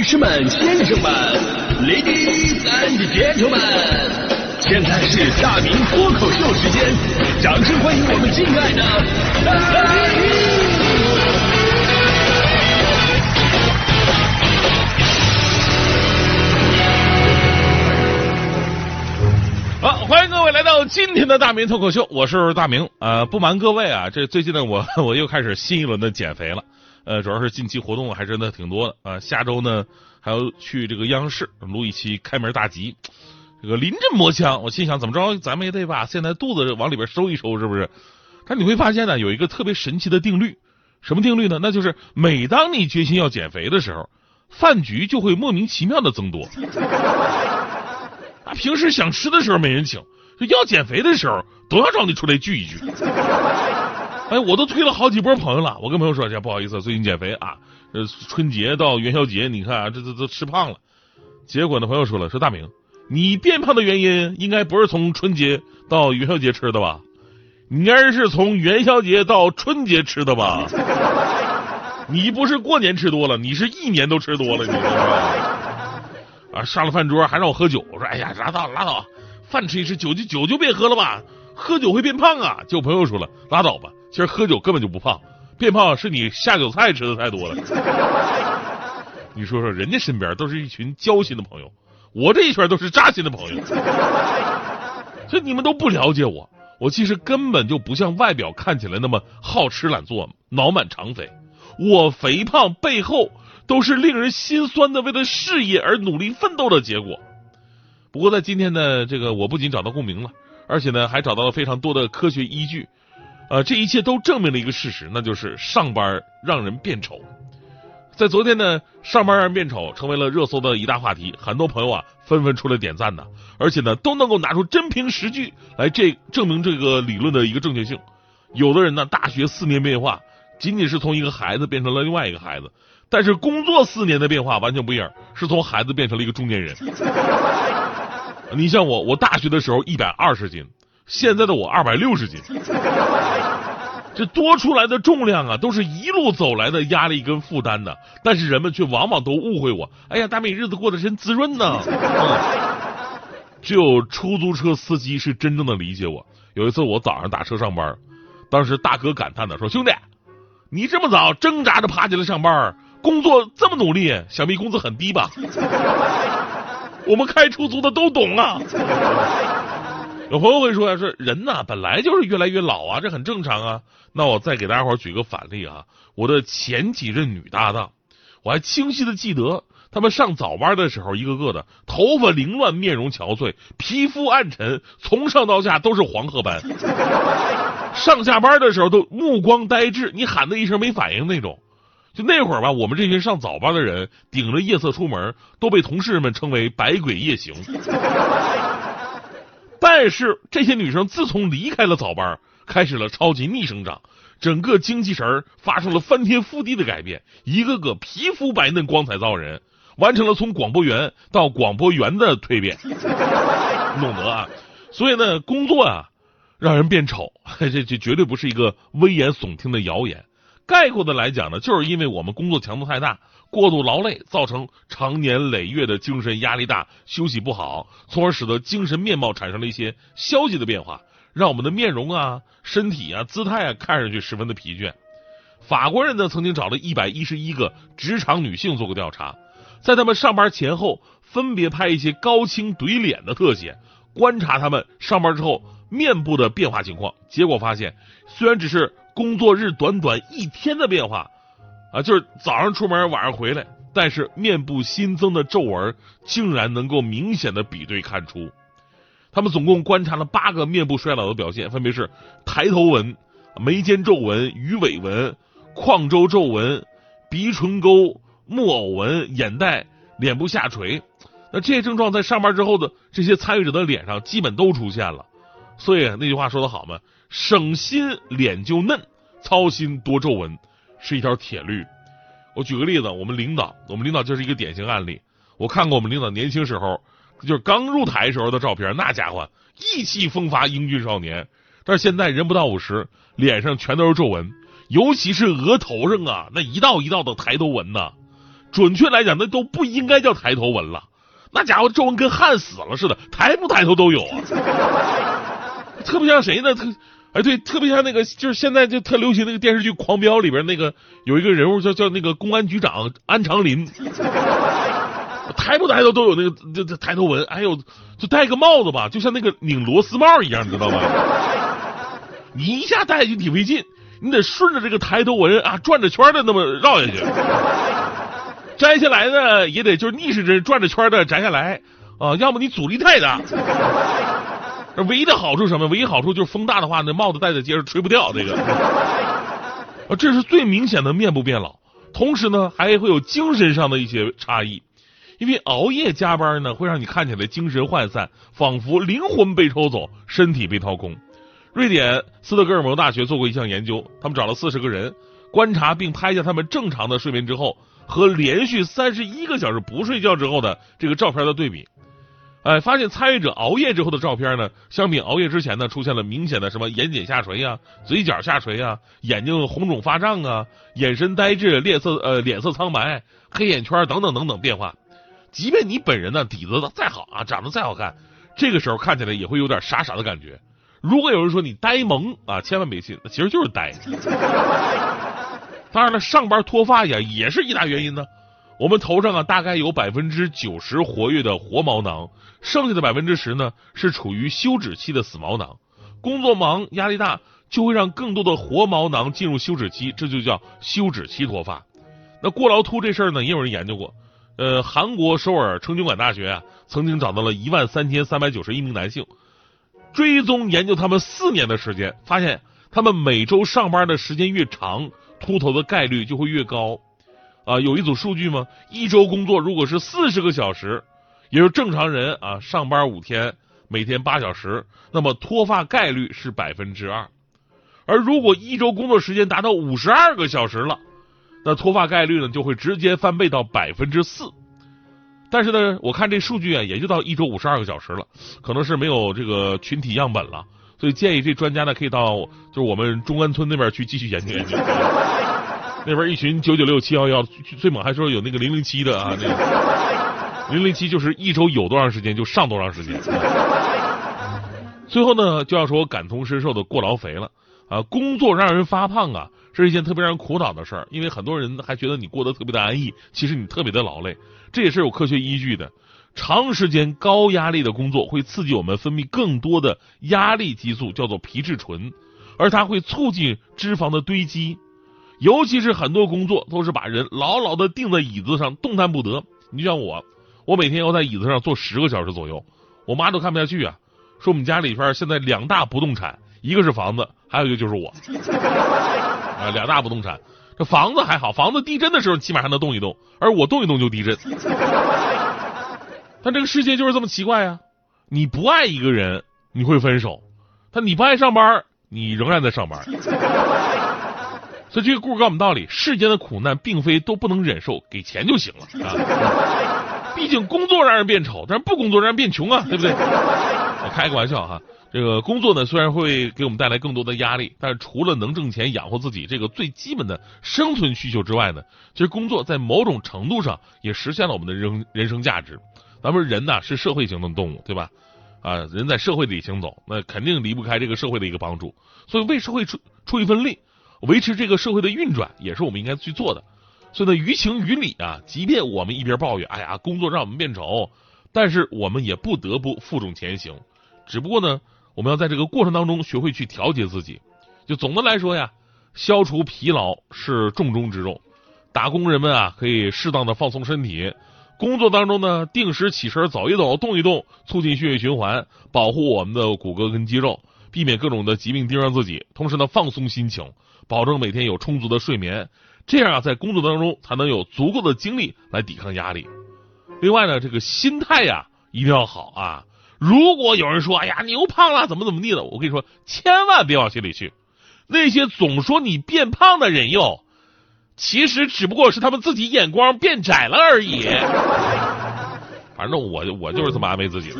[0.00, 1.12] 女士们、先生们
[1.82, 3.60] ，Ladies and Gentlemen，
[4.58, 6.90] 现在是大明脱口秀时间，
[7.42, 8.82] 掌声欢迎我们敬爱的
[9.44, 9.52] 大
[10.16, 10.24] 明！
[19.82, 22.88] 好，欢迎各位来到今天的大明脱口秀，我是大明。
[23.00, 26.64] 呃，不瞒各位啊，这最近呢，我 我又开始新一轮的减肥了。
[27.04, 29.20] 呃，主要是近期活动还真的挺多的啊。
[29.20, 29.86] 下周呢，
[30.20, 32.96] 还要去这个央视录一期开门大吉，
[33.62, 34.62] 这个临阵磨枪。
[34.62, 37.88] 我心想，怎么着，咱们也得把现在肚子往里边收一收，是不是？
[38.46, 40.58] 但你会发现呢，有一个特别神奇的定律，
[41.00, 41.58] 什么定律呢？
[41.62, 44.10] 那就是每当你决心要减肥的时候，
[44.48, 46.48] 饭局就会莫名其妙的增多。
[48.44, 50.02] 啊，平时想吃的时候没人请，
[50.48, 52.76] 要减肥的时候都要找你出来聚一聚。
[54.30, 55.76] 哎，我都推了好几波朋友了。
[55.82, 57.56] 我跟朋友说，这不好意思，最近减肥啊，
[57.92, 60.76] 呃，春节到元宵节，你看啊，这这都吃胖了。
[61.46, 62.68] 结果呢，朋友说了，说大明，
[63.08, 67.00] 你变胖的原因应该不是从春节到元宵节吃的吧？
[67.68, 70.64] 你应该是从元宵节到春节吃的吧？
[72.06, 76.60] 你不是过年吃多了，你是一年都吃多了，你知道吗？
[76.60, 79.04] 啊，上了饭桌还让我喝酒，我说哎呀，拉倒拉倒，
[79.48, 81.20] 饭吃一吃，酒就酒就别喝了吧，
[81.52, 82.58] 喝酒会变胖啊。
[82.68, 85.20] 结果朋友说了，拉倒吧，其实喝酒根本就不胖，
[85.58, 87.54] 变胖是你下酒菜吃的太多了。
[89.34, 91.72] 你说说，人家身边都是一群交心的朋友，
[92.12, 93.64] 我这一圈都是扎心的朋友，
[95.28, 101.30] 所以你们都不了解我，我其实根本就不像外表看起来那么好吃懒做、脑满肠肥，
[101.78, 103.30] 我肥胖背后。
[103.66, 107.20] 都是令人心酸的，为了事业而努力奋斗的结果。
[108.10, 110.30] 不过在今天呢，这个我不仅找到共鸣了，
[110.66, 112.88] 而且呢还找到了非常多的科学依据。
[113.50, 117.20] 呃，这一切都证明了一个事实，那就是上班让人变丑。
[118.14, 123.24] 在昨天呢，上班让人变丑成为了热搜的一大话题，很多朋友啊纷纷出来点赞呢，
[123.58, 127.98] 而且呢都能够拿出真凭实据来这证明这个理论的一个正确性。
[128.54, 130.20] 有的人呢，大学四年变化，
[130.60, 132.70] 仅仅是从一个孩子变成了另外一个孩子。
[133.08, 136.76] 但是工作四年的变化完全不一样，是从孩子变成了一个中年人。
[138.54, 140.64] 你像我，我大学的时候一百二十斤，
[141.06, 142.40] 现在的我二百六十斤，
[144.20, 147.96] 这多出来的重量啊，都是一路走来的压力跟负担的。
[148.22, 151.80] 但是人们却往往都误会我，哎呀，大美日子过得真滋润呢。
[153.62, 156.26] 只有出租车司机是真正的理解我。
[156.52, 157.96] 有一次我早上打车上班，
[158.50, 159.90] 当时大哥感叹的说：“兄弟，
[160.68, 165.30] 你这么早挣扎着爬起来上班。”工作这么努力，想必工资很低吧？
[167.08, 168.60] 我们开出租的都懂啊。
[170.30, 173.80] 有朋友会说呀，说人呐本来就是越来越老啊，这很正常啊。
[174.12, 177.90] 那我再给大家伙举个反例啊，我的前几任女搭档，
[178.44, 186.62] 我还清晰的记得，他们上早班的时候，一个个的头发凌乱，面容憔悴，皮肤暗沉，从上到下都是黄褐斑。
[187.96, 191.58] 上下班的时候都目光呆滞，你喊他一声没反应那种。
[192.14, 197.52] 就那会儿吧，我们这群上早班的人顶着夜色出门，都被同事们称为“百鬼夜行”。
[199.80, 204.02] 但是这些女生自从离开了早班，开始了超级逆生长，
[204.40, 209.62] 整个精气神发生了翻天覆地的改变，一个个皮肤白嫩、光彩照人，
[209.96, 212.78] 完成了从广播员到广播员的蜕变。
[214.00, 214.48] 弄得啊，
[214.92, 216.10] 所以呢，工作啊，
[216.58, 220.24] 让人变丑，这这绝对不是一个危言耸听的谣言。
[220.70, 223.18] 概括的来讲呢，就是因为我们工作强度太大，
[223.50, 231.00] 过度劳累，造成长年累月的精神压力大，休息不好，从而使得精神面貌产生了一些消极的变化，
[231.32, 234.92] 让我们的面容啊、身体啊、姿态啊看上去十分的疲倦。
[235.60, 239.34] 法国人呢，曾经找了一百一十一个职场女性做过调查，
[239.80, 243.76] 在他们上班前后分别拍一些高清怼脸的特写，
[244.14, 247.96] 观察他们上班之后面部的变化情况，结果发现，
[248.28, 248.94] 虽然只是。
[249.14, 251.30] 工作日短短一天的变化，
[251.92, 258.50] 啊，就是早上出门，晚上回来，但是面部新增的皱纹竟然能够明显的比对看出。
[259.32, 262.10] 他们总共观察了八个面部衰老的表现，分别是
[262.44, 263.16] 抬头纹、
[263.60, 265.36] 眉间皱纹、鱼尾纹、
[265.74, 266.84] 眶周皱纹、
[267.30, 269.86] 鼻唇沟、木偶纹、眼袋、
[270.18, 271.00] 脸部下垂。
[271.52, 275.26] 那这些症状在上班之后的这些参与者的脸上基本都出现了。
[275.80, 279.00] 所以那句话说的好嘛，省心脸就嫩。
[279.42, 280.58] 操心多皱纹
[281.00, 281.82] 是一条铁律。
[282.54, 285.18] 我举个例子，我们领导，我们领导就是一个典型案例。
[285.56, 287.00] 我看过我们领导年轻时候，
[287.40, 291.48] 就是刚入台时候的照片，那家伙意气风发，英俊少年。
[291.84, 294.52] 但是现在人不到五十，脸上全都是皱纹，
[294.88, 298.12] 尤其是额头上啊，那一道一道的抬头纹呐，
[298.72, 301.04] 准确来讲，那都不应该叫抬头纹了。
[301.50, 305.49] 那家伙皱纹跟焊死了似的，抬不抬头都有啊。
[306.04, 306.74] 特别像谁呢？
[306.74, 306.84] 特
[307.32, 310.94] 哎对，特别像那个，就是现在就特流行那个电视剧《狂飙》里边那个
[311.24, 313.86] 有一个人物叫叫那个公安局长安长林，
[315.56, 317.46] 抬不抬头都有那个这这抬头纹。
[317.48, 317.76] 还有
[318.18, 321.00] 就戴个帽子吧，就像那个拧螺丝帽一样，你知道吗？
[322.52, 323.84] 你一下戴就挺费劲，
[324.20, 327.24] 你得顺着这个抬头纹啊转着圈的那么绕下去。
[328.76, 331.80] 摘下来呢，也得就是逆时针转着圈的摘下来
[332.18, 333.40] 啊，要么你阻力太大。
[334.96, 335.86] 唯一的好处什么？
[335.86, 338.32] 唯一好处就是风大的话，那帽子戴在街上吹不掉。
[338.32, 338.56] 这个
[340.08, 341.76] 啊，这是最明显的面部变老。
[342.12, 344.82] 同时呢，还会有精神上的一些差异，
[345.38, 351.16] 因为熬夜加班呢，会让你看起来精神涣散，仿佛灵魂被抽走，身体被掏空。
[351.72, 355.14] 瑞典斯德哥尔摩大学做过一项研究，他们找了四十个人，
[355.52, 361.86] 观察并拍下他们正常的睡眠之后和连续三十一个小时不睡觉之后的这个照片的对比。
[362.62, 374.94] 哎，发现参与者熬夜之后的照片呢，相比熬夜之前呢，出现了明显的什么眼睑下垂呀、嘴角下垂呀、眼睛红肿发胀啊、眼神呆滞、脸色呃脸色苍白、黑眼圈等等等等变化。
[375.50, 378.14] 即便你本人呢底子再好啊，长得再好看，
[378.56, 380.60] 这个时候看起来也会有点傻傻的感觉。
[381.00, 383.90] 如果有人说你呆萌啊，千万别信，其实就是呆。
[385.92, 388.22] 当然了，上班脱发呀也是一大原因呢。
[388.80, 392.30] 我们头上啊，大概有百分之九十活跃的活毛囊，
[392.62, 395.76] 剩下的百分之十呢是处于休止期的死毛囊。
[396.22, 401.84] 工作忙、压力大，就会让更多的活毛囊进入休止期，这就叫休止期脱发。
[402.42, 404.14] 那过劳秃这事儿呢，也有人研究过。
[404.56, 409.26] 呃，韩国首尔成均馆大学啊，曾经找到了一万三千三百九十一名男性，
[410.14, 416.98] 追踪研究他们四年的时间，发现他们每周上班的时间越长，秃头的概率就会越高。
[417.70, 418.66] 啊，有一组数据吗？
[418.90, 421.04] 一周工作如果是四十个小时，
[421.50, 423.54] 也就是正常人啊上班五天，
[423.86, 427.28] 每天八小时，那么脱发概率是百分之二。
[428.06, 430.98] 而如果一周工作时间达到五十二个小时了，
[431.64, 434.50] 那脱发概率呢就会直接翻倍到百分之四。
[435.48, 438.26] 但是呢，我看这数据啊，也就到一周五十二个小时了，
[438.62, 440.64] 可能是没有这个群体样本了，
[440.98, 442.34] 所以建议这专家呢可以到
[442.72, 444.76] 就是我们中关村那边去继续研究研究。
[446.06, 447.42] 那边一群九九六七幺幺，
[447.78, 453.20] 最猛还说有那个零零七的啊， 那个零零七就是一周有多长时间就上多长时间。
[455.06, 457.50] 最后呢，就要说我感同身受的过劳肥了
[457.88, 458.00] 啊！
[458.02, 464.36] 工作让人发胖啊，是一件特别让人苦恼的事儿，因为很多人还觉得你过得特别的安逸，其实你特别的劳累，
[464.72, 465.90] 这也是有科学依据的。
[466.36, 472.12] 长时间高压力的工作会刺激我们分泌更多的压力激素，叫做皮质醇，
[472.56, 474.78] 而它会促进脂肪的堆积。
[475.40, 479.42] 尤其是很多工作都是把人牢牢的钉在椅子上，动弹不得。
[479.70, 480.22] 你就像我，
[480.66, 482.62] 我每天要在椅子上坐十个小时左右，
[483.06, 483.96] 我妈都看不下去啊，
[484.38, 488.08] 说我们家里边现在两大不动产，一个是房子，还有一个就是我
[488.52, 490.38] 啊，两大不动产。
[490.78, 494.36] 这房子还好，房子地震的时候起码还能动一动，而我动一动就地震。
[496.42, 497.80] 但这个世界就是这么奇怪啊！
[498.28, 499.42] 你不爱一个人，
[499.72, 500.40] 你会分手；
[500.90, 503.04] 但你不爱上班，你仍然在上班。
[504.90, 510.32] 所以这个故事告诉我们道理：世间的苦难并非都不能忍受，给钱就行了啊！
[510.34, 513.12] 毕竟工作让人变丑，但是不工作让人变穷啊，对不对？
[513.12, 514.80] 我开个玩笑哈，
[515.12, 521.82] 这个工作呢虽然会给我们带来更多的压力，但是除了能挣钱养活自己这个最基本的生存需求之外呢，
[522.14, 525.78] 其实工作在某种程度上也实现了我们的人人生价值。
[526.20, 528.10] 咱们人呐是社会型的动物，对吧？
[528.60, 531.94] 啊，人在社会里行走，那肯定离不开这个社会的一个帮助，
[532.26, 533.78] 所以为社会出出一份力。
[534.20, 536.62] 维持这个社会的运转也是我们应该去做的，
[537.12, 541.10] 所以呢，于情于理啊，即便我们一边抱怨，哎呀，工作让我们变丑，
[541.52, 543.74] 但是我们也不得不负重前行。
[544.26, 544.80] 只不过呢，
[545.14, 547.40] 我们要在这个过程当中学会去调节自己。
[547.86, 548.70] 就总的来说呀，
[549.14, 551.40] 消除疲劳是重中之重。
[551.92, 554.32] 打工人们啊，可以适当的放松身体，
[554.78, 560.60] 工作当中呢，定时起身走一走，动一动，促进血液循环，保护我们的骨骼跟肌肉，
[560.92, 562.46] 避免各种的疾病盯上自己。
[562.54, 563.64] 同时呢，放松心情。
[564.10, 565.68] 保证每天有充足的睡眠，
[566.04, 569.46] 这样啊，在工作当中才能有足够的精力来抵抗压力。
[570.20, 572.84] 另外呢，这个心态呀一定要好啊。
[573.20, 577.52] 如果有人说，哎呀，你又胖了，怎么怎么地的，我跟你说，千万别往心里去。
[578.08, 580.40] 那些总说你变胖的人哟，
[581.16, 584.24] 其实只不过是他们自己眼光变窄了而已。
[585.96, 587.56] 反正我我就是这么安慰自己的。